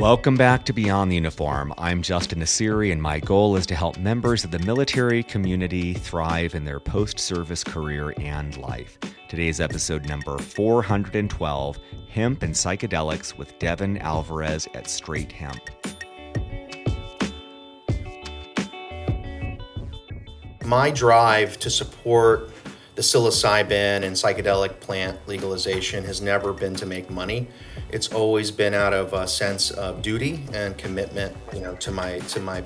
[0.00, 1.74] Welcome back to Beyond the Uniform.
[1.76, 6.54] I'm Justin Nassiri, and my goal is to help members of the military community thrive
[6.54, 8.96] in their post service career and life.
[9.28, 11.78] Today's episode number 412
[12.08, 15.68] Hemp and Psychedelics with Devin Alvarez at Straight Hemp.
[20.64, 22.50] My drive to support
[23.00, 27.48] the psilocybin and psychedelic plant legalization has never been to make money.
[27.88, 32.18] It's always been out of a sense of duty and commitment, you know, to my
[32.18, 32.62] to my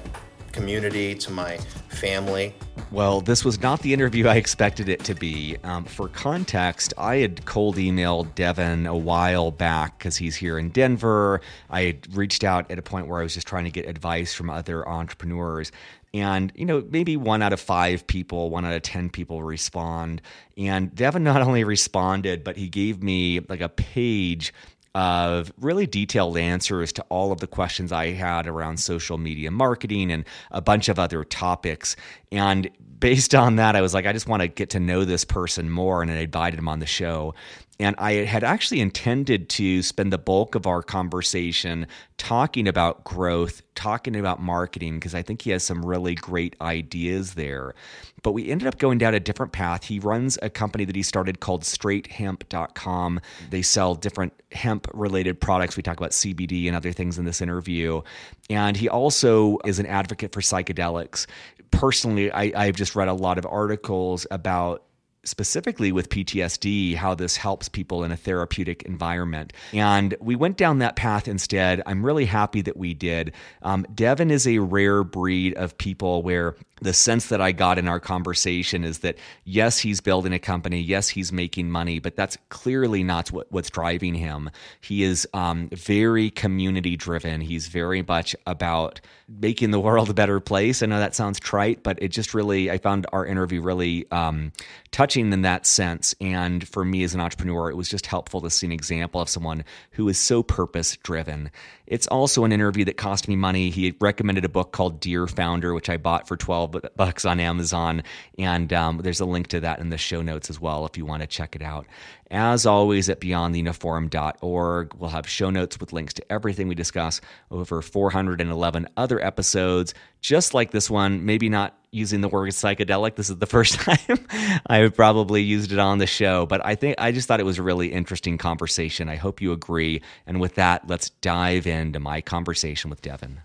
[0.50, 1.58] community, to my
[1.88, 2.52] family.
[2.90, 5.56] Well, this was not the interview I expected it to be.
[5.62, 10.70] Um, for context, I had cold emailed Devin a while back because he's here in
[10.70, 11.42] Denver.
[11.70, 14.34] I had reached out at a point where I was just trying to get advice
[14.34, 15.70] from other entrepreneurs.
[16.14, 20.22] And, you know, maybe one out of five people, one out of 10 people respond.
[20.56, 24.54] And Devin not only responded, but he gave me like a page
[24.94, 30.12] of really detailed answers to all of the questions I had around social media marketing
[30.12, 31.96] and a bunch of other topics.
[32.30, 35.24] And based on that, I was like, I just want to get to know this
[35.24, 36.00] person more.
[36.00, 37.34] And I invited him on the show.
[37.80, 43.62] And I had actually intended to spend the bulk of our conversation talking about growth,
[43.74, 47.74] talking about marketing, because I think he has some really great ideas there.
[48.22, 49.84] But we ended up going down a different path.
[49.84, 53.20] He runs a company that he started called straighthemp.com.
[53.50, 55.76] They sell different hemp related products.
[55.76, 58.02] We talk about CBD and other things in this interview.
[58.48, 61.26] And he also is an advocate for psychedelics.
[61.72, 64.83] Personally, I, I've just read a lot of articles about
[65.24, 69.52] specifically with PTSD, how this helps people in a therapeutic environment.
[69.72, 71.82] And we went down that path instead.
[71.86, 73.32] I'm really happy that we did.
[73.62, 77.88] Um, Devin is a rare breed of people where the sense that I got in
[77.88, 82.36] our conversation is that yes, he's building a company, yes, he's making money, but that's
[82.50, 84.50] clearly not what, what's driving him.
[84.82, 87.40] He is um, very community driven.
[87.40, 90.82] He's very much about making the world a better place.
[90.82, 94.52] I know that sounds trite, but it just really, I found our interview really um,
[94.90, 96.14] touching in that sense.
[96.20, 99.30] And for me as an entrepreneur, it was just helpful to see an example of
[99.30, 101.50] someone who is so purpose driven.
[101.86, 103.70] It's also an interview that cost me money.
[103.70, 108.02] He recommended a book called Dear Founder, which I bought for 12 bucks on Amazon.
[108.38, 111.04] And um, there's a link to that in the show notes as well if you
[111.04, 111.86] want to check it out.
[112.30, 117.82] As always, at beyondtheuniform.org, we'll have show notes with links to everything we discuss, over
[117.82, 123.14] 411 other episodes, just like this one, maybe not using the word psychedelic.
[123.16, 124.26] This is the first time
[124.66, 127.58] I've probably used it on the show, but I think I just thought it was
[127.58, 129.08] a really interesting conversation.
[129.08, 130.02] I hope you agree.
[130.26, 133.40] And with that, let's dive into my conversation with Devin.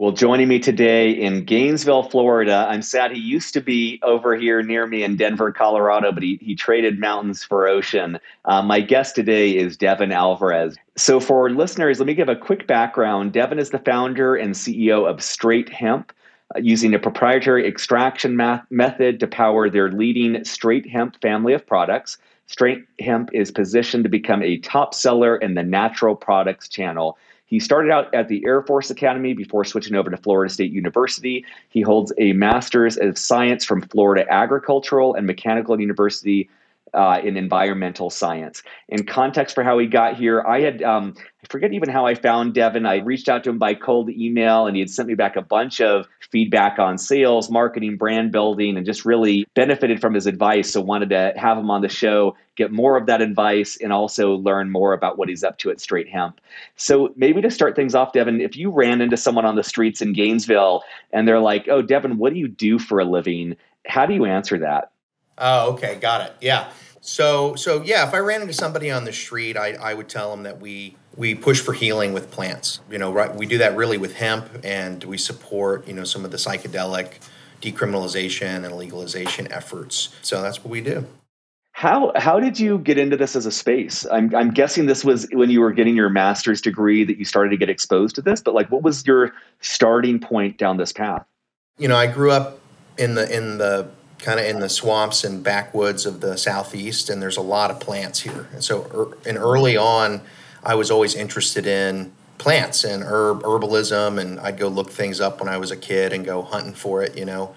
[0.00, 2.68] Well, joining me today in Gainesville, Florida.
[2.68, 6.38] I'm sad he used to be over here near me in Denver, Colorado, but he,
[6.40, 8.20] he traded mountains for ocean.
[8.44, 10.76] Uh, my guest today is Devin Alvarez.
[10.94, 13.32] So, for listeners, let me give a quick background.
[13.32, 16.12] Devin is the founder and CEO of Straight Hemp.
[16.54, 21.66] Uh, using a proprietary extraction math- method to power their leading straight hemp family of
[21.66, 27.18] products, Straight Hemp is positioned to become a top seller in the natural products channel
[27.48, 31.46] he started out at the Air Force Academy before switching over to Florida State University.
[31.70, 36.50] He holds a master's of science from Florida Agricultural and Mechanical University
[36.94, 38.62] uh, in environmental science.
[38.88, 42.14] In context for how he got here, I had um, I forget even how I
[42.14, 42.86] found Devin.
[42.86, 45.42] I reached out to him by cold email, and he had sent me back a
[45.42, 50.70] bunch of feedback on sales, marketing, brand building, and just really benefited from his advice.
[50.70, 54.34] So wanted to have him on the show, get more of that advice, and also
[54.34, 56.40] learn more about what he's up to at Straight Hemp.
[56.76, 60.02] So maybe to start things off, Devin, if you ran into someone on the streets
[60.02, 60.82] in Gainesville
[61.12, 63.56] and they're like, "Oh, Devin, what do you do for a living?"
[63.86, 64.90] How do you answer that?
[65.38, 66.36] Oh, okay, got it.
[66.40, 66.70] Yeah.
[67.00, 70.30] So, so yeah, if I ran into somebody on the street, I, I would tell
[70.30, 72.80] them that we we push for healing with plants.
[72.90, 73.34] You know, right?
[73.34, 77.14] We do that really with hemp, and we support you know some of the psychedelic
[77.62, 80.10] decriminalization and legalization efforts.
[80.22, 81.06] So that's what we do.
[81.72, 84.04] How how did you get into this as a space?
[84.10, 87.50] I'm I'm guessing this was when you were getting your master's degree that you started
[87.50, 88.40] to get exposed to this.
[88.40, 91.24] But like, what was your starting point down this path?
[91.78, 92.58] You know, I grew up
[92.98, 93.88] in the in the
[94.18, 97.80] kind of in the swamps and backwoods of the southeast, and there's a lot of
[97.80, 98.48] plants here.
[98.52, 100.20] And so, er, and early on,
[100.62, 105.40] I was always interested in plants and herb herbalism, and I'd go look things up
[105.40, 107.16] when I was a kid and go hunting for it.
[107.16, 107.54] You know,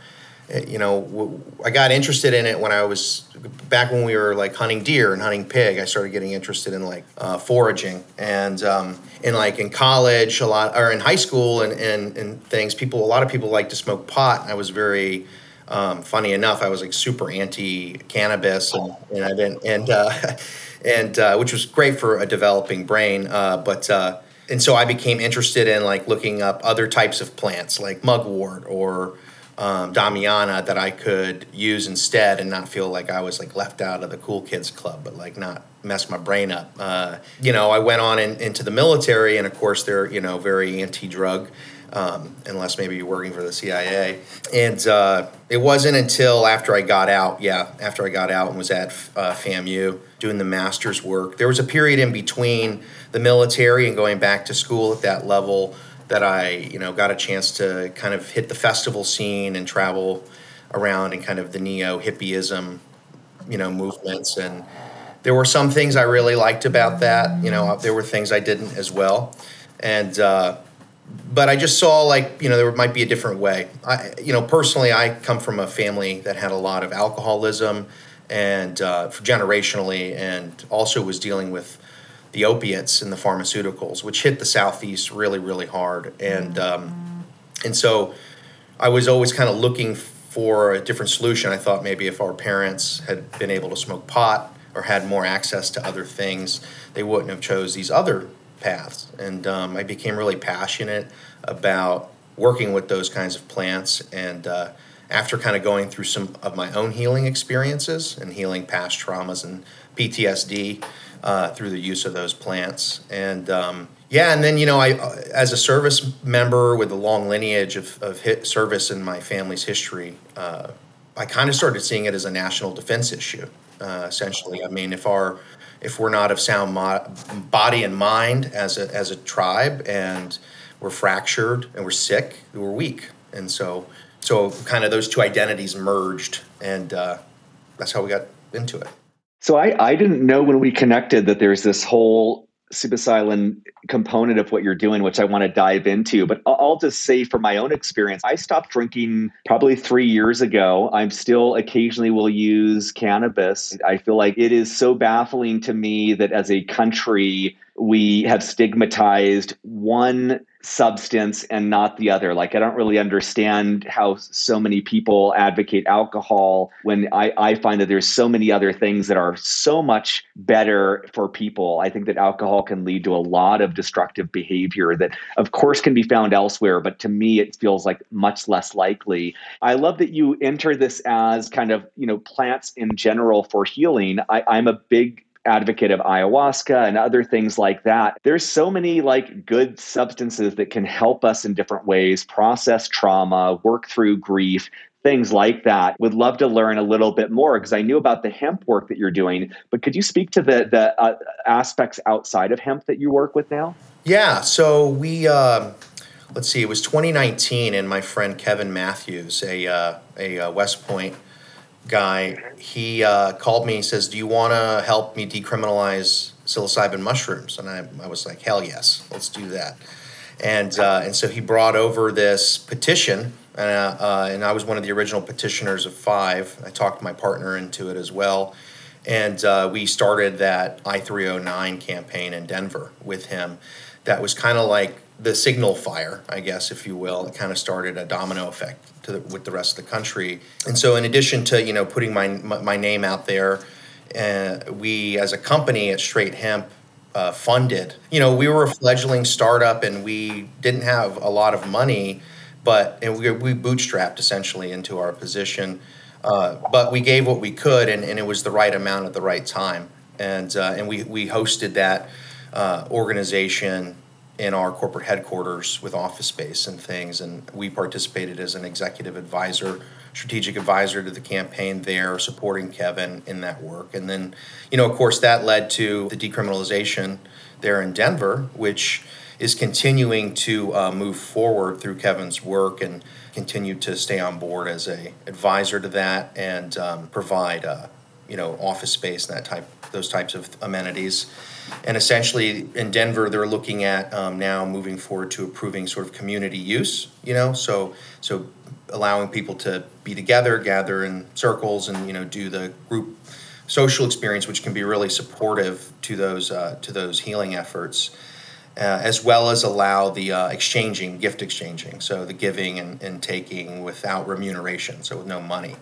[0.49, 3.21] it, you know, I got interested in it when I was
[3.69, 5.79] back when we were like hunting deer and hunting pig.
[5.79, 10.47] I started getting interested in like uh, foraging and um, in like in college a
[10.47, 12.75] lot or in high school and, and and things.
[12.75, 14.47] People, a lot of people like to smoke pot.
[14.47, 15.25] I was very
[15.71, 19.65] um, funny enough, I was like super anti cannabis, and, and, I didn't.
[19.65, 20.11] And uh,
[20.85, 23.27] and uh, which was great for a developing brain.
[23.27, 24.19] Uh, but uh,
[24.49, 28.65] and so I became interested in like looking up other types of plants like mugwort
[28.67, 29.17] or
[29.57, 33.79] um, Damiana that I could use instead and not feel like I was like left
[33.79, 36.75] out of the cool kids club, but like not mess my brain up.
[36.79, 40.19] Uh, you know, I went on in, into the military, and of course they're you
[40.19, 41.49] know very anti-drug.
[41.93, 44.21] Um, unless maybe you're working for the CIA.
[44.53, 48.57] And uh, it wasn't until after I got out, yeah, after I got out and
[48.57, 51.37] was at uh, FAMU doing the master's work.
[51.37, 55.27] There was a period in between the military and going back to school at that
[55.27, 55.75] level
[56.11, 59.67] that I, you know, got a chance to kind of hit the festival scene and
[59.67, 60.25] travel
[60.73, 62.79] around and kind of the neo hippieism,
[63.49, 64.37] you know, movements.
[64.37, 64.63] And
[65.23, 67.43] there were some things I really liked about that.
[67.43, 69.35] You know, there were things I didn't as well.
[69.79, 70.57] And, uh,
[71.33, 73.69] but I just saw like, you know, there might be a different way.
[73.85, 77.87] I, you know, personally, I come from a family that had a lot of alcoholism
[78.29, 81.77] and uh, generationally, and also was dealing with
[82.31, 86.13] the opiates and the pharmaceuticals, which hit the southeast really, really hard.
[86.21, 87.25] And um,
[87.65, 88.13] and so
[88.79, 91.51] I was always kind of looking for a different solution.
[91.51, 95.25] I thought maybe if our parents had been able to smoke pot or had more
[95.25, 98.29] access to other things, they wouldn't have chose these other
[98.61, 99.07] paths.
[99.19, 101.07] And um, I became really passionate
[101.43, 104.01] about working with those kinds of plants.
[104.13, 104.71] And uh,
[105.09, 109.43] after kind of going through some of my own healing experiences and healing past traumas
[109.43, 109.63] and
[109.95, 110.83] PTSD,
[111.23, 113.01] uh, through the use of those plants.
[113.09, 114.93] And um, yeah, and then you know, I
[115.33, 120.15] as a service member with a long lineage of, of service in my family's history,
[120.35, 120.71] uh,
[121.17, 123.47] I kind of started seeing it as a national defense issue.
[123.79, 125.39] Uh, essentially, I mean, if our
[125.81, 127.05] if we're not of sound mo-
[127.49, 130.37] body and mind as a as a tribe, and
[130.79, 133.87] we're fractured and we're sick, we're weak, and so
[134.19, 137.17] so kind of those two identities merged, and uh,
[137.77, 138.87] that's how we got into it.
[139.39, 144.51] So I, I didn't know when we connected that there's this whole psilocybin component of
[144.51, 146.25] what you're doing, which I want to dive into.
[146.25, 150.89] But I'll just say from my own experience, I stopped drinking probably three years ago.
[150.93, 153.77] I'm still occasionally will use cannabis.
[153.85, 158.43] I feel like it is so baffling to me that as a country, we have
[158.43, 162.33] stigmatized one substance and not the other.
[162.33, 167.81] Like, I don't really understand how so many people advocate alcohol when I, I find
[167.81, 171.79] that there's so many other things that are so much better for people.
[171.79, 175.81] I think that alcohol can lead to a lot of destructive behavior that, of course,
[175.81, 179.33] can be found elsewhere, but to me, it feels like much less likely.
[179.61, 183.65] I love that you enter this as kind of, you know, plants in general for
[183.65, 184.19] healing.
[184.29, 188.17] I, I'm a big advocate of ayahuasca and other things like that.
[188.23, 193.59] There's so many like good substances that can help us in different ways process trauma,
[193.63, 194.69] work through grief,
[195.03, 195.99] things like that.
[195.99, 198.87] Would love to learn a little bit more because I knew about the hemp work
[198.87, 202.85] that you're doing, but could you speak to the the uh, aspects outside of hemp
[202.85, 203.75] that you work with now?
[204.03, 205.71] Yeah, so we uh,
[206.33, 210.87] let's see, it was 2019 and my friend Kevin Matthews, a uh, a uh, West
[210.87, 211.15] Point
[211.87, 213.75] guy, he uh, called me.
[213.75, 218.25] He says, "Do you want to help me decriminalize psilocybin mushrooms?" And I, I was
[218.25, 219.77] like, "Hell yes, let's do that."
[220.43, 224.77] And uh, and so he brought over this petition, and uh, and I was one
[224.77, 226.61] of the original petitioners of five.
[226.65, 228.55] I talked my partner into it as well,
[229.05, 233.59] and uh, we started that I three hundred nine campaign in Denver with him.
[234.05, 237.27] That was kind of like the signal fire, I guess, if you will.
[237.27, 240.39] It kind of started a domino effect the, with the rest of the country.
[240.65, 243.59] And so, in addition to you know putting my my name out there,
[244.17, 246.67] uh, we as a company at Straight Hemp
[247.13, 247.95] uh, funded.
[248.09, 252.21] You know, we were a fledgling startup, and we didn't have a lot of money,
[252.63, 255.79] but and we we bootstrapped essentially into our position.
[256.23, 259.13] Uh, but we gave what we could, and, and it was the right amount at
[259.13, 259.89] the right time.
[260.19, 262.09] And uh, and we we hosted that
[262.53, 263.95] uh, organization
[264.41, 267.21] in our corporate headquarters with office space and things.
[267.21, 269.79] And we participated as an executive advisor,
[270.13, 273.93] strategic advisor to the campaign there, supporting Kevin in that work.
[273.93, 274.33] And then,
[274.71, 277.19] you know, of course, that led to the decriminalization
[277.61, 279.03] there in Denver, which
[279.37, 284.67] is continuing to uh, move forward through Kevin's work and continue to stay on board
[284.67, 287.87] as a advisor to that and um, provide, uh,
[288.31, 291.29] you know, office space and that type, those types of amenities.
[291.83, 296.13] And essentially, in Denver, they're looking at um, now moving forward to approving sort of
[296.13, 297.09] community use.
[297.25, 298.47] You know, so so
[298.89, 303.17] allowing people to be together, gather in circles, and you know do the group
[303.67, 308.11] social experience, which can be really supportive to those uh, to those healing efforts.
[308.77, 313.21] Uh, as well as allow the uh, exchanging, gift exchanging, so the giving and, and
[313.21, 315.75] taking without remuneration, so with no money.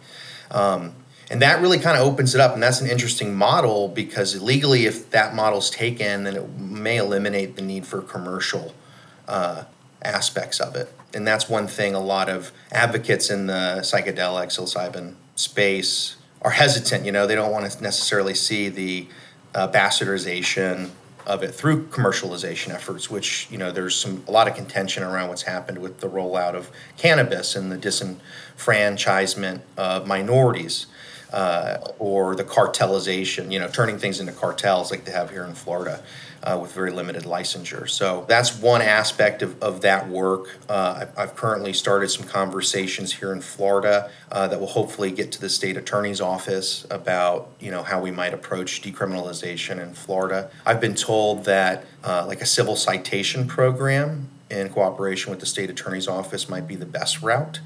[0.49, 0.95] Um,
[1.29, 2.53] And that really kind of opens it up.
[2.53, 7.55] And that's an interesting model because legally, if that model's taken, then it may eliminate
[7.55, 8.73] the need for commercial
[9.27, 9.65] uh,
[10.01, 10.91] aspects of it.
[11.13, 17.05] And that's one thing a lot of advocates in the psychedelic psilocybin space are hesitant.
[17.05, 19.07] You know, they don't want to necessarily see the
[19.53, 20.89] uh, bastardization
[21.25, 25.29] of it through commercialization efforts, which you know there's some a lot of contention around
[25.29, 30.87] what's happened with the rollout of cannabis and the disenfranchisement of minorities.
[31.31, 35.53] Uh, or the cartelization, you know, turning things into cartels like they have here in
[35.53, 36.01] Florida
[36.43, 37.89] uh, with very limited licensure.
[37.89, 40.57] So that's one aspect of, of that work.
[40.67, 45.41] Uh, I've, currently started some conversations here in Florida uh, that will hopefully get to
[45.41, 50.49] the state attorney's office about you know how we might approach decriminalization in Florida.
[50.65, 55.69] I've been told that uh, like a civil citation program in cooperation with the state
[55.69, 57.59] attorney's office might be the best route.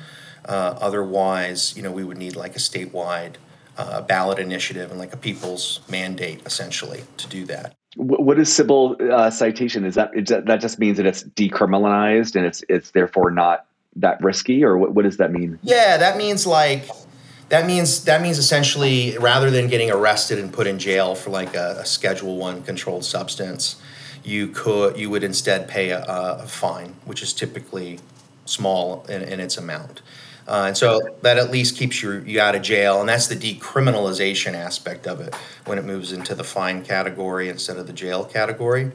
[0.45, 3.35] Uh, otherwise, you know, we would need like a statewide
[3.77, 8.95] uh, ballot initiative and like a people's mandate essentially to do that what is civil
[9.11, 9.85] uh, citation?
[9.85, 10.11] Is that,
[10.45, 13.65] that just means that it's decriminalized and it's it's therefore not
[13.97, 15.59] that risky, or what, what does that mean?
[15.61, 16.87] Yeah, that means like
[17.49, 21.55] that means that means essentially rather than getting arrested and put in jail for like
[21.55, 23.75] a, a Schedule One controlled substance,
[24.23, 27.99] you could you would instead pay a, a fine, which is typically
[28.45, 30.01] small in, in its amount.
[30.47, 32.99] Uh, and so that at least keeps you, you out of jail.
[32.99, 35.33] And that's the decriminalization aspect of it
[35.65, 38.91] when it moves into the fine category instead of the jail category.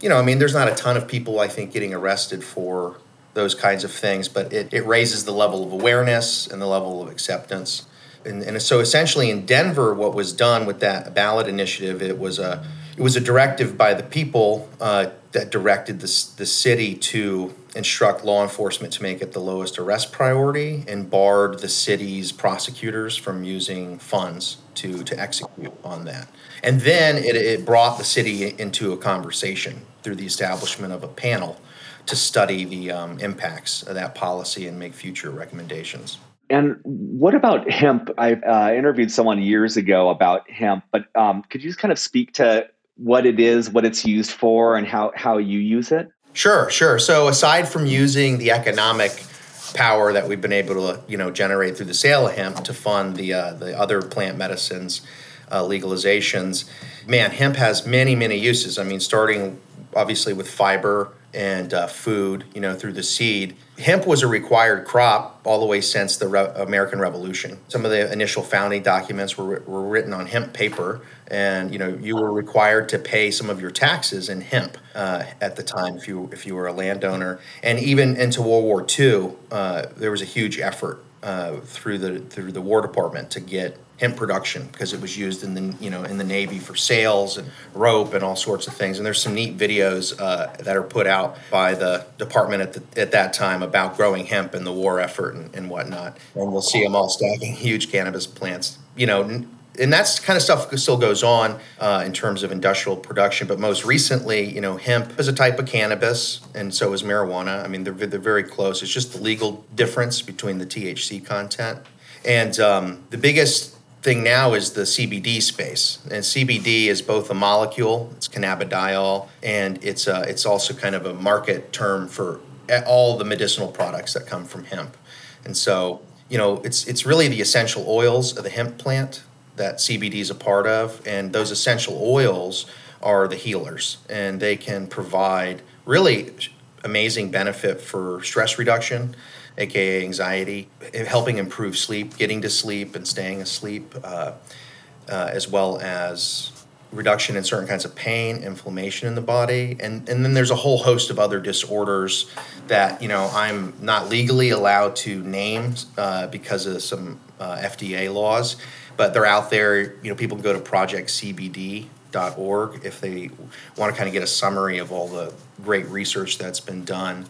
[0.00, 2.96] You know, I mean, there's not a ton of people, I think, getting arrested for
[3.34, 7.02] those kinds of things, but it, it raises the level of awareness and the level
[7.02, 7.84] of acceptance.
[8.24, 12.38] And, and so essentially in Denver, what was done with that ballot initiative, it was
[12.38, 17.54] a, it was a directive by the people uh, that directed the, the city to
[17.76, 23.16] instruct law enforcement to make it the lowest arrest priority and barred the city's prosecutors
[23.16, 26.28] from using funds to, to execute on that.
[26.62, 31.08] And then it, it brought the city into a conversation through the establishment of a
[31.08, 31.60] panel
[32.06, 36.18] to study the um, impacts of that policy and make future recommendations.
[36.48, 38.08] And what about hemp?
[38.18, 41.98] I uh, interviewed someone years ago about hemp, but um, could you just kind of
[41.98, 46.08] speak to what it is, what it's used for, and how, how you use it?
[46.36, 46.98] Sure, sure.
[46.98, 49.24] So aside from using the economic
[49.72, 52.74] power that we've been able to, you know, generate through the sale of hemp to
[52.74, 55.00] fund the uh, the other plant medicines
[55.50, 56.68] uh, legalizations,
[57.06, 58.78] man, hemp has many many uses.
[58.78, 59.58] I mean, starting
[59.94, 63.54] obviously with fiber and uh, food, you know, through the seed.
[63.78, 67.58] Hemp was a required crop all the way since the Re- American Revolution.
[67.68, 71.98] Some of the initial founding documents were, were written on hemp paper, and you know,
[72.00, 75.96] you were required to pay some of your taxes in hemp uh, at the time
[75.96, 77.38] if you if you were a landowner.
[77.62, 82.20] And even into World War II, uh, there was a huge effort uh, through the
[82.20, 85.90] through the War Department to get hemp production because it was used in the you
[85.90, 88.98] know in the Navy for sails and rope and all sorts of things.
[88.98, 93.00] And there's some neat videos uh, that are put out by the department at the,
[93.00, 96.18] at that time about growing hemp and the war effort and, and whatnot.
[96.34, 98.78] And we'll see them all stacking huge cannabis plants.
[98.96, 99.44] You know.
[99.78, 103.46] And that's kind of stuff still goes on uh, in terms of industrial production.
[103.46, 107.62] But most recently, you know, hemp is a type of cannabis, and so is marijuana.
[107.62, 108.82] I mean, they're, they're very close.
[108.82, 111.80] It's just the legal difference between the THC content.
[112.24, 113.75] And um, the biggest
[114.06, 119.82] thing now is the CBD space, and CBD is both a molecule, it's cannabidiol, and
[119.82, 122.38] it's a, it's also kind of a market term for
[122.86, 124.96] all the medicinal products that come from hemp.
[125.44, 129.24] And so, you know, it's it's really the essential oils of the hemp plant
[129.56, 132.66] that CBD is a part of, and those essential oils
[133.02, 136.30] are the healers, and they can provide really
[136.84, 139.16] amazing benefit for stress reduction
[139.58, 140.68] aka anxiety,
[141.06, 144.32] helping improve sleep, getting to sleep and staying asleep, uh,
[145.08, 146.52] uh, as well as
[146.92, 150.56] reduction in certain kinds of pain, inflammation in the body, and and then there's a
[150.56, 152.30] whole host of other disorders
[152.68, 158.12] that you know I'm not legally allowed to name uh, because of some uh, FDA
[158.12, 158.56] laws,
[158.96, 159.94] but they're out there.
[160.02, 163.30] You know, people can go to projectcbd.org if they
[163.76, 167.28] want to kind of get a summary of all the great research that's been done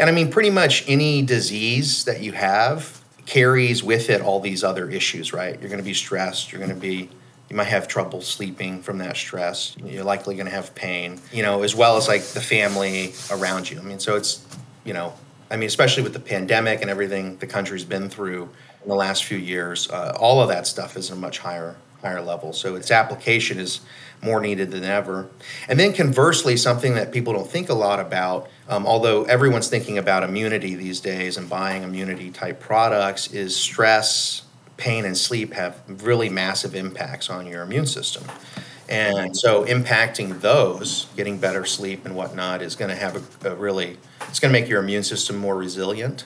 [0.00, 4.64] and I mean, pretty much any disease that you have carries with it all these
[4.64, 5.60] other issues, right?
[5.60, 6.50] You're going to be stressed.
[6.50, 7.10] You're going to be,
[7.50, 9.76] you might have trouble sleeping from that stress.
[9.84, 13.70] You're likely going to have pain, you know, as well as like the family around
[13.70, 13.78] you.
[13.78, 14.44] I mean, so it's,
[14.84, 15.12] you know,
[15.50, 18.44] I mean, especially with the pandemic and everything the country's been through
[18.82, 22.20] in the last few years, uh, all of that stuff is a much higher higher
[22.20, 22.52] level.
[22.52, 23.80] So its application is
[24.22, 25.30] more needed than ever.
[25.68, 29.98] And then conversely, something that people don't think a lot about, um, although everyone's thinking
[29.98, 34.42] about immunity these days and buying immunity type products, is stress,
[34.76, 38.24] pain, and sleep have really massive impacts on your immune system.
[38.88, 43.54] And so impacting those, getting better sleep and whatnot, is going to have a, a,
[43.54, 43.96] really,
[44.28, 46.24] it's going to make your immune system more resilient.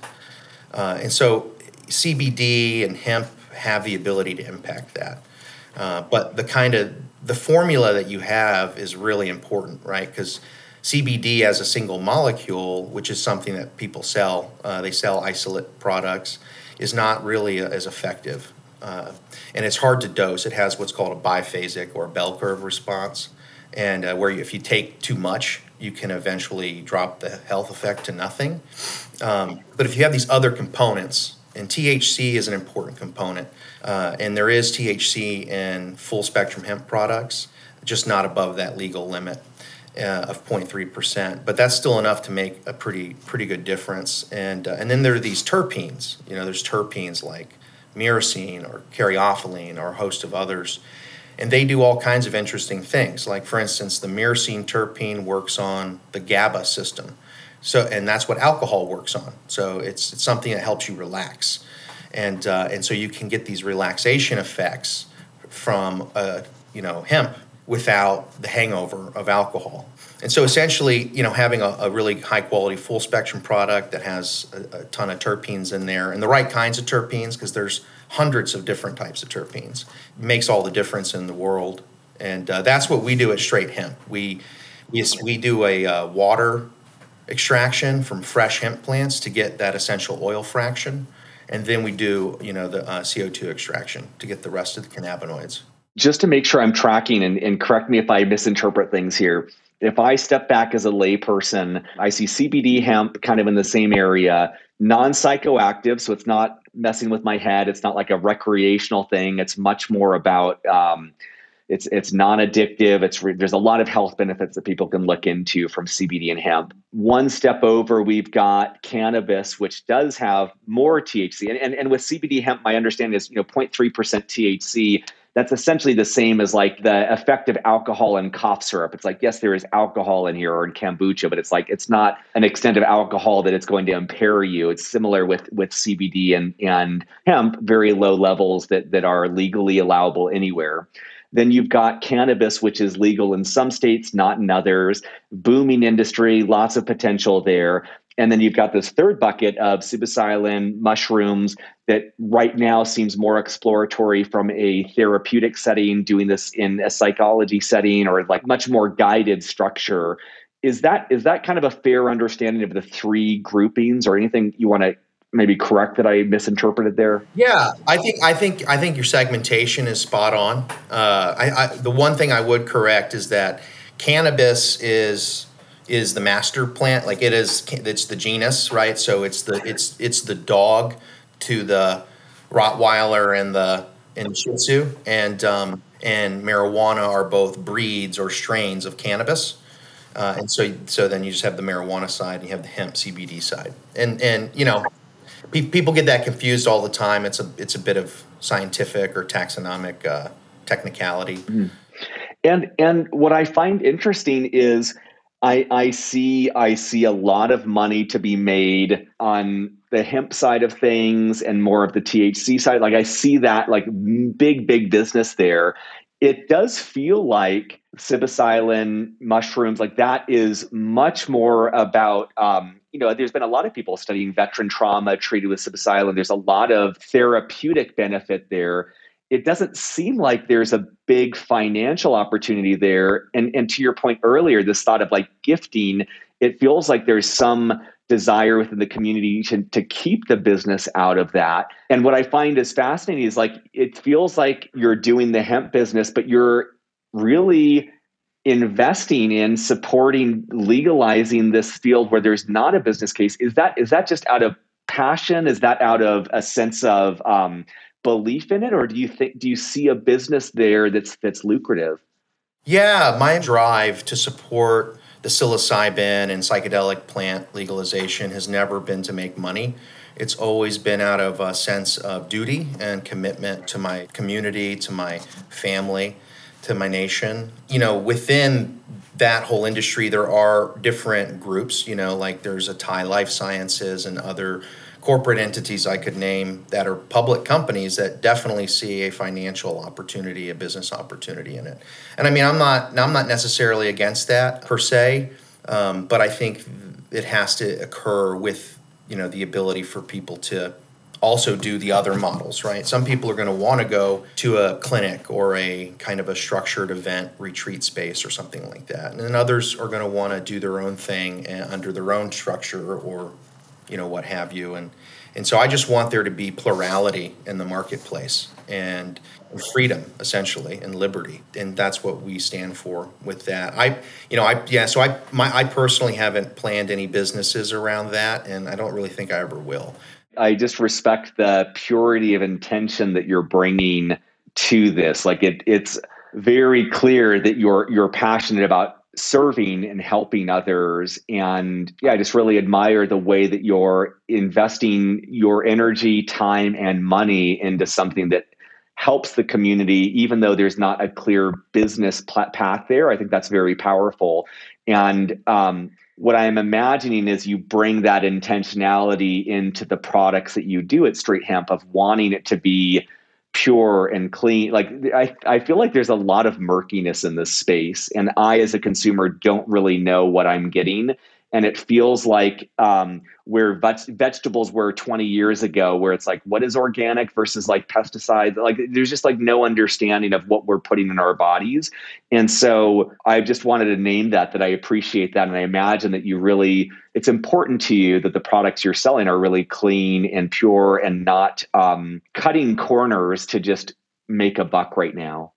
[0.73, 1.53] Uh, and so
[1.89, 5.23] CBD and hemp have the ability to impact that.
[5.77, 10.09] Uh, but the kind of the formula that you have is really important, right?
[10.09, 10.41] Because
[10.83, 15.79] CBD as a single molecule, which is something that people sell, uh, they sell isolate
[15.79, 16.39] products,
[16.79, 18.53] is not really as effective.
[18.83, 19.13] Uh,
[19.55, 20.45] and it's hard to dose.
[20.45, 23.31] It has what's called a biphasic or bell curve response,
[23.73, 27.71] and uh, where you, if you take too much, you can eventually drop the health
[27.71, 28.61] effect to nothing.
[29.23, 33.49] Um, but if you have these other components, and THC is an important component,
[33.83, 37.49] uh, and there is THC in full spectrum hemp products,
[37.85, 39.43] just not above that legal limit.
[39.97, 44.29] Uh, of 0.3%, but that's still enough to make a pretty pretty good difference.
[44.33, 46.17] And uh, and then there are these terpenes.
[46.29, 47.55] You know, there's terpenes like
[47.95, 50.81] myrcene or caryophyllene or a host of others.
[51.39, 53.27] And they do all kinds of interesting things.
[53.27, 57.17] Like, for instance, the myrcene terpene works on the GABA system.
[57.65, 59.33] So, and that's what alcohol works on.
[59.49, 61.65] So it's, it's something that helps you relax.
[62.13, 65.07] And, uh, and so you can get these relaxation effects
[65.49, 66.43] from, uh,
[66.75, 67.35] you know, hemp
[67.67, 69.89] without the hangover of alcohol.
[70.23, 74.03] And so essentially, you know, having a, a really high quality full spectrum product that
[74.03, 77.55] has a, a ton of terpenes in there and the right kinds of terpenes, because
[77.55, 79.87] there's hundreds of different types of terpenes,
[80.19, 81.83] makes all the difference in the world.
[82.21, 83.97] And uh, that's what we do at Straight Hemp.
[84.07, 84.43] We,
[84.91, 86.69] we, we do a uh, water
[87.29, 91.07] extraction from fresh hemp plants to get that essential oil fraction.
[91.49, 94.89] And then we do, you know, the uh, CO2 extraction to get the rest of
[94.89, 95.63] the cannabinoids
[95.97, 99.49] just to make sure I'm tracking and, and correct me if I misinterpret things here.
[99.81, 103.65] If I step back as a layperson, I see CBD hemp kind of in the
[103.65, 106.01] same area, non psychoactive.
[106.01, 107.69] So it's not messing with my head.
[107.69, 109.39] It's not like a recreational thing.
[109.39, 111.13] It's much more about, um,
[111.69, 113.03] it's it's non-addictive.
[113.03, 116.31] It's re- there's a lot of health benefits that people can look into from CBD
[116.31, 116.75] and hemp.
[116.91, 122.03] One step over, we've got cannabis, which does have more THC, and and, and with
[122.03, 125.03] CBD hemp, my understanding is you know 0.3 percent THC
[125.35, 128.95] that's essentially the same as like the effect of alcohol in cough syrup.
[128.95, 131.89] It's like, yes, there is alcohol in here or in kombucha, but it's like it's
[131.89, 134.71] not an extent of alcohol that it's going to impair you.
[134.71, 139.79] It's similar with with CBD and and hemp, very low levels that that are legally
[139.79, 140.89] allowable anywhere.
[141.35, 145.03] Then you've got cannabis, which is legal in some states, not in others.
[145.33, 147.87] Booming industry, lots of potential there.
[148.17, 151.57] And then you've got this third bucket of psilocybin mushrooms
[151.89, 157.59] that right now seems more exploratory from a therapeutic setting, doing this in a psychology
[157.59, 160.17] setting or like much more guided structure.
[160.63, 164.55] Is that is that kind of a fair understanding of the three groupings or anything
[164.57, 164.95] you want to
[165.35, 167.25] maybe correct that I misinterpreted there?
[167.35, 170.67] Yeah, I think I think I think your segmentation is spot on.
[170.91, 173.61] Uh, I, I, the one thing I would correct is that
[173.99, 175.47] cannabis is
[175.89, 177.07] is the master plant.
[177.07, 178.99] Like it is, it's the genus, right?
[178.99, 180.95] So it's the it's it's the dog
[181.41, 182.05] to the
[182.51, 188.87] Rottweiler and the and Shih Tzu, and um, and marijuana are both breeds or strains
[188.87, 189.59] of cannabis.
[190.15, 192.69] Uh, and so so then you just have the marijuana side and you have the
[192.69, 194.85] hemp CBD side, and and you know
[195.63, 197.25] people get that confused all the time.
[197.25, 200.29] It's a it's a bit of scientific or taxonomic uh,
[200.67, 201.39] technicality.
[201.39, 201.71] Mm.
[202.43, 204.97] And and what I find interesting is
[205.43, 210.33] I, I see I see a lot of money to be made on the hemp
[210.33, 212.81] side of things and more of the THC side.
[212.81, 213.85] Like I see that like
[214.37, 215.75] big big business there.
[216.21, 223.13] It does feel like psilocybin mushrooms like that is much more about um, you know
[223.13, 226.15] there's been a lot of people studying veteran trauma treated with psilocybin.
[226.15, 228.95] There's a lot of therapeutic benefit there
[229.31, 233.25] it doesn't seem like there's a big financial opportunity there.
[233.35, 236.07] And and to your point earlier, this thought of like gifting,
[236.41, 237.73] it feels like there's some
[238.09, 241.67] desire within the community to, to keep the business out of that.
[241.89, 245.73] And what I find is fascinating is like it feels like you're doing the hemp
[245.73, 246.69] business, but you're
[247.13, 247.91] really
[248.45, 253.37] investing in supporting legalizing this field where there's not a business case.
[253.41, 255.47] Is that is that just out of passion?
[255.47, 257.65] Is that out of a sense of um,
[258.03, 261.45] belief in it, or do you think do you see a business there that's that's
[261.45, 262.01] lucrative?
[262.67, 269.13] Yeah, my drive to support the psilocybin and psychedelic plant legalization has never been to
[269.13, 269.75] make money.
[270.17, 274.93] It's always been out of a sense of duty and commitment to my community, to
[274.93, 276.17] my family,
[276.65, 277.53] to my nation.
[277.69, 278.81] You know, within
[279.17, 284.19] that whole industry, there are different groups, you know, like there's ATAI Life Sciences and
[284.19, 284.63] other
[285.01, 290.49] corporate entities I could name that are public companies that definitely see a financial opportunity,
[290.49, 291.79] a business opportunity in it.
[292.17, 295.31] And I mean, I'm not I'm not necessarily against that per se,
[295.69, 296.65] um, but I think
[297.11, 300.75] it has to occur with you know the ability for people to
[301.25, 302.87] also do the other models, right?
[302.87, 306.29] Some people are going to want to go to a clinic or a kind of
[306.29, 309.13] a structured event retreat space or something like that.
[309.13, 312.13] And then others are going to want to do their own thing eh, under their
[312.13, 313.33] own structure or
[313.89, 314.91] you know what have you and
[315.37, 319.21] and so I just want there to be plurality in the marketplace and
[319.73, 323.97] freedom essentially and liberty and that's what we stand for with that i
[324.29, 328.47] you know i yeah so i my i personally haven't planned any businesses around that
[328.49, 329.95] and i don't really think i ever will
[330.37, 334.17] I just respect the purity of intention that you're bringing
[334.55, 335.25] to this.
[335.25, 335.99] Like it, it's
[336.35, 341.19] very clear that you're you're passionate about serving and helping others.
[341.29, 347.05] And yeah i just really admire the way that you're investing your energy time and
[347.05, 348.47] money into something that
[348.97, 353.11] helps the community even though there's not a clear business path there.
[353.11, 354.47] I think that's very powerful.
[354.87, 360.83] And um, what I'm imagining is you bring that intentionality into the products that you
[360.83, 363.07] do at Straight Hemp of wanting it to be
[363.53, 364.71] pure and clean.
[364.71, 368.61] Like I, I feel like there's a lot of murkiness in this space, and I,
[368.61, 371.15] as a consumer, don't really know what I'm getting
[371.55, 376.65] and it feels like um, where vegetables were 20 years ago where it's like what
[376.65, 378.57] is organic versus like pesticides?
[378.57, 381.93] Like there's just like no understanding of what we're putting in our bodies.
[382.33, 386.11] And so i just wanted to name that that i appreciate that and i imagine
[386.13, 390.27] that you really it's important to you that the products you're selling are really clean
[390.27, 393.95] and pure and not um, cutting corners to just
[394.29, 395.53] make a buck right now.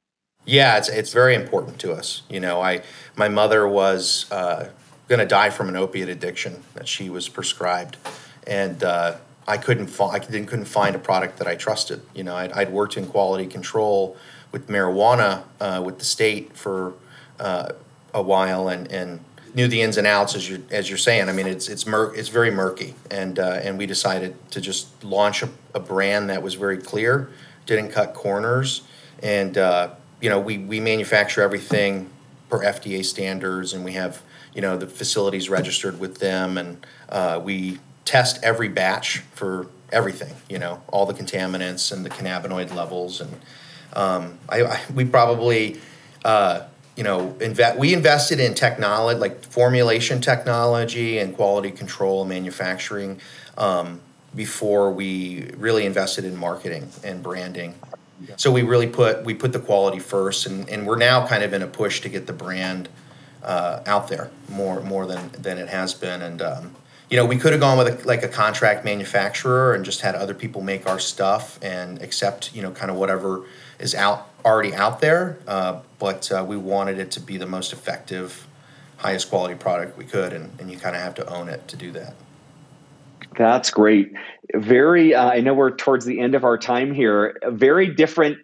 [0.46, 2.22] Yeah it's, it's very important to us.
[2.30, 2.84] You know i
[3.16, 4.70] my mother was uh,
[5.08, 7.98] going to die from an opiate addiction that she was prescribed,
[8.46, 9.18] and uh,
[9.48, 12.02] I couldn't fi- I couldn't find a product that I trusted.
[12.14, 14.18] You know, I'd, I'd worked in quality control
[14.52, 16.94] with marijuana uh, with the state for
[17.40, 17.70] uh,
[18.14, 19.22] a while, and and
[19.54, 21.30] knew the ins and outs as you as you're saying.
[21.30, 25.04] I mean, it's it's mur- it's very murky, and uh, and we decided to just
[25.04, 27.32] launch a, a, brand that was very clear,
[27.66, 28.84] didn't cut corners,
[29.24, 29.92] and uh,
[30.22, 32.10] you know we we manufacture everything
[32.50, 34.22] per FDA standards, and we have
[34.58, 40.34] you know the facilities registered with them, and uh, we test every batch for everything.
[40.50, 43.32] You know all the contaminants and the cannabinoid levels, and
[43.94, 45.80] um, I, I, we probably.
[46.26, 46.64] Uh,
[46.98, 47.78] you know, invest.
[47.78, 53.22] We invested in technology, like formulation technology and quality control and manufacturing,
[53.56, 54.02] um,
[54.36, 57.76] before we really invested in marketing and branding.
[58.36, 61.54] So we really put we put the quality first, and, and we're now kind of
[61.54, 62.90] in a push to get the brand
[63.44, 66.22] uh, out there more more than than it has been.
[66.22, 66.76] And um,
[67.10, 70.16] you know, we could have gone with a, like a contract manufacturer and just had
[70.16, 73.46] other people make our stuff and accept you know kind of whatever
[73.80, 75.40] is out already out there.
[75.48, 78.48] Uh, but uh, we wanted it to be the most effective,
[78.98, 81.76] highest quality product we could, and, and you kind of have to own it to
[81.76, 82.14] do that.
[83.38, 84.14] That's great.
[84.56, 87.38] Very, uh, I know we're towards the end of our time here.
[87.48, 88.40] Very different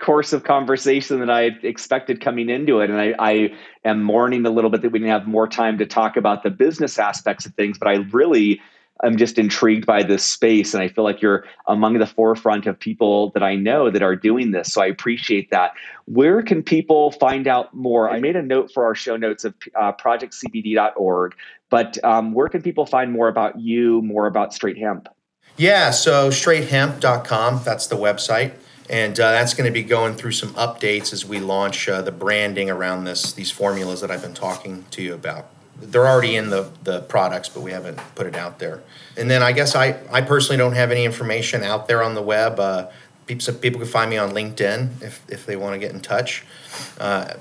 [0.00, 2.90] course of conversation that I expected coming into it.
[2.90, 3.52] And I, I,
[3.84, 6.50] am mourning a little bit that we didn't have more time to talk about the
[6.50, 8.60] business aspects of things, but I really
[9.02, 10.74] am just intrigued by this space.
[10.74, 14.16] And I feel like you're among the forefront of people that I know that are
[14.16, 14.72] doing this.
[14.72, 15.72] So I appreciate that.
[16.06, 18.10] Where can people find out more?
[18.10, 21.34] I made a note for our show notes of uh, projectcbd.org,
[21.70, 25.08] but um, where can people find more about you, more about Straight Hemp?
[25.56, 28.54] Yeah, so straighthemp.com, that's the website
[28.90, 32.10] and uh, that's going to be going through some updates as we launch uh, the
[32.10, 35.46] branding around this these formulas that I've been talking to you about.
[35.80, 38.82] They're already in the the products, but we haven't put it out there.
[39.16, 42.22] And then I guess I I personally don't have any information out there on the
[42.22, 42.58] web.
[42.58, 42.88] Uh,
[43.26, 46.44] people people can find me on LinkedIn if if they want to get in touch.
[46.98, 47.34] Uh,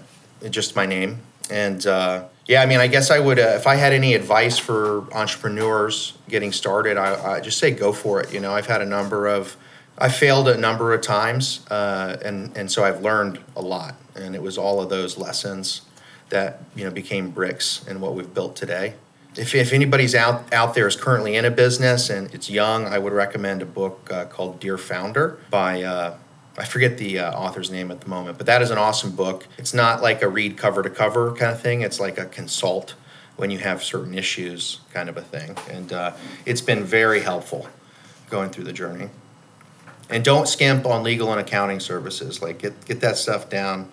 [0.49, 1.85] just my name and.
[1.85, 5.07] Uh, yeah, I mean, I guess I would, uh, if I had any advice for
[5.13, 8.33] entrepreneurs getting started, I, I just say go for it.
[8.33, 9.55] You know, I've had a number of
[10.01, 14.33] I failed a number of times, uh, and and so I've learned a lot, and
[14.33, 15.81] it was all of those lessons
[16.29, 18.93] that you know became bricks in what we've built today.
[19.35, 22.97] If, if anybody's out out there is currently in a business and it's young, I
[22.97, 26.15] would recommend a book uh, called Dear Founder by uh,
[26.57, 29.47] I forget the uh, author's name at the moment, but that is an awesome book.
[29.57, 31.81] It's not like a read cover to cover kind of thing.
[31.81, 32.95] It's like a consult
[33.35, 36.13] when you have certain issues kind of a thing, and uh,
[36.45, 37.67] it's been very helpful
[38.29, 39.09] going through the journey
[40.09, 42.41] and don't skimp on legal and accounting services.
[42.41, 43.91] Like get get that stuff down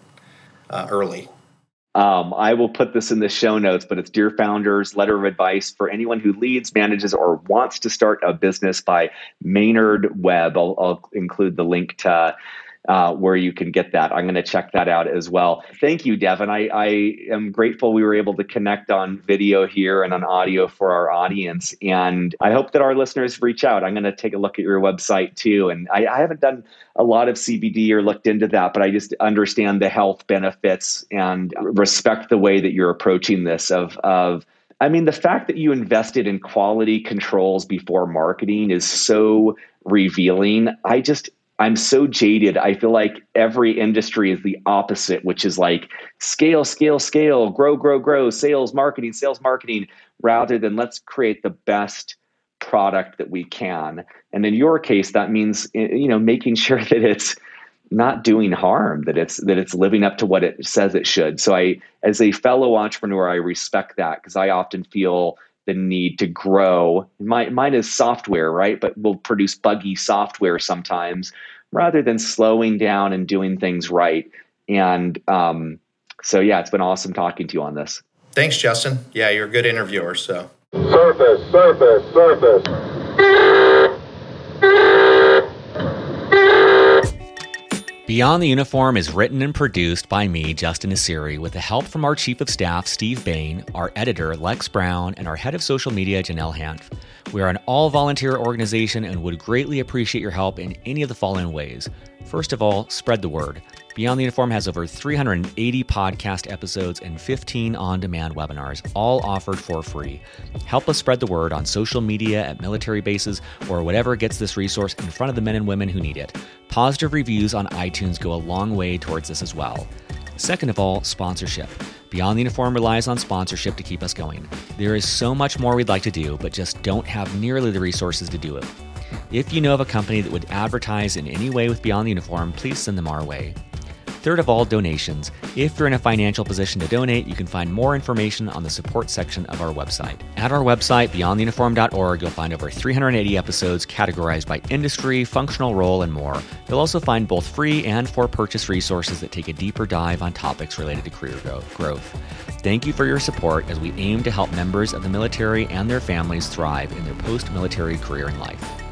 [0.71, 1.29] uh, early.
[1.95, 5.25] Um, I will put this in the show notes, but it's Dear Founders Letter of
[5.25, 9.11] Advice for anyone who leads, manages, or wants to start a business by
[9.43, 10.59] Maynard Webb.
[10.59, 12.37] I'll, I'll include the link to
[12.89, 14.13] uh, where you can get that.
[14.13, 15.65] I'm going to check that out as well.
[15.81, 16.51] Thank you, Devin.
[16.51, 16.87] I, I,
[17.31, 21.11] am grateful we were able to connect on video here and on audio for our
[21.11, 21.75] audience.
[21.83, 23.83] And I hope that our listeners reach out.
[23.83, 25.69] I'm going to take a look at your website too.
[25.69, 28.91] And I, I haven't done a lot of CBD or looked into that, but I
[28.91, 34.47] just understand the health benefits and respect the way that you're approaching this of, of
[34.81, 40.69] I mean, the fact that you invested in quality controls before marketing is so revealing.
[40.85, 42.59] I just I'm so jaded.
[42.59, 47.77] I feel like every industry is the opposite, which is like scale, scale, scale, grow,
[47.77, 49.87] grow, grow, sales, marketing, sales, marketing,
[50.23, 52.17] rather than let's create the best
[52.59, 54.05] product that we can.
[54.33, 57.37] And in your case, that means eh, you know making sure that it's
[57.91, 61.41] not doing harm, that it's that it's living up to what it says it should.
[61.41, 66.19] So I, as a fellow entrepreneur, I respect that because I often feel the need
[66.21, 67.09] to grow.
[67.21, 68.81] My, mine is software, right?
[68.81, 71.33] But we'll produce buggy software sometimes
[71.73, 74.31] rather than slowing down and doing things right.
[74.69, 75.79] And um,
[76.23, 78.03] so, yeah, it's been awesome talking to you on this.
[78.33, 78.99] Thanks, Justin.
[79.13, 80.15] Yeah, you're a good interviewer.
[80.15, 83.46] So, surface, surface, surface.
[88.07, 92.05] Beyond the Uniform is written and produced by me, Justin Nassiri, with the help from
[92.05, 95.93] our Chief of Staff, Steve Bain, our editor, Lex Brown, and our Head of Social
[95.93, 96.83] Media, Janelle Hanf.
[97.33, 101.09] We are an all volunteer organization and would greatly appreciate your help in any of
[101.09, 101.89] the following ways.
[102.27, 103.61] First of all, spread the word.
[103.97, 109.59] Beyond the Uniform has over 380 podcast episodes and 15 on demand webinars, all offered
[109.59, 110.21] for free.
[110.65, 113.41] Help us spread the word on social media, at military bases,
[113.71, 116.37] or whatever gets this resource in front of the men and women who need it.
[116.77, 119.89] Positive reviews on iTunes go a long way towards this as well.
[120.37, 121.71] Second of all, sponsorship.
[122.11, 124.47] Beyond the Uniform relies on sponsorship to keep us going.
[124.77, 127.81] There is so much more we'd like to do, but just don't have nearly the
[127.81, 128.67] resources to do it.
[129.33, 132.11] If you know of a company that would advertise in any way with Beyond the
[132.11, 133.55] Uniform, please send them our way.
[134.27, 135.31] Third of all, donations.
[135.55, 138.71] If you're in a financial position to donate, you can find more information on the
[138.71, 140.19] support section of our website.
[140.37, 146.13] At our website, beyondtheuniform.org, you'll find over 380 episodes categorized by industry, functional role, and
[146.13, 146.43] more.
[146.69, 150.33] You'll also find both free and for purchase resources that take a deeper dive on
[150.33, 151.37] topics related to career
[151.77, 152.21] growth.
[152.65, 155.89] Thank you for your support as we aim to help members of the military and
[155.89, 158.86] their families thrive in their post military career and life.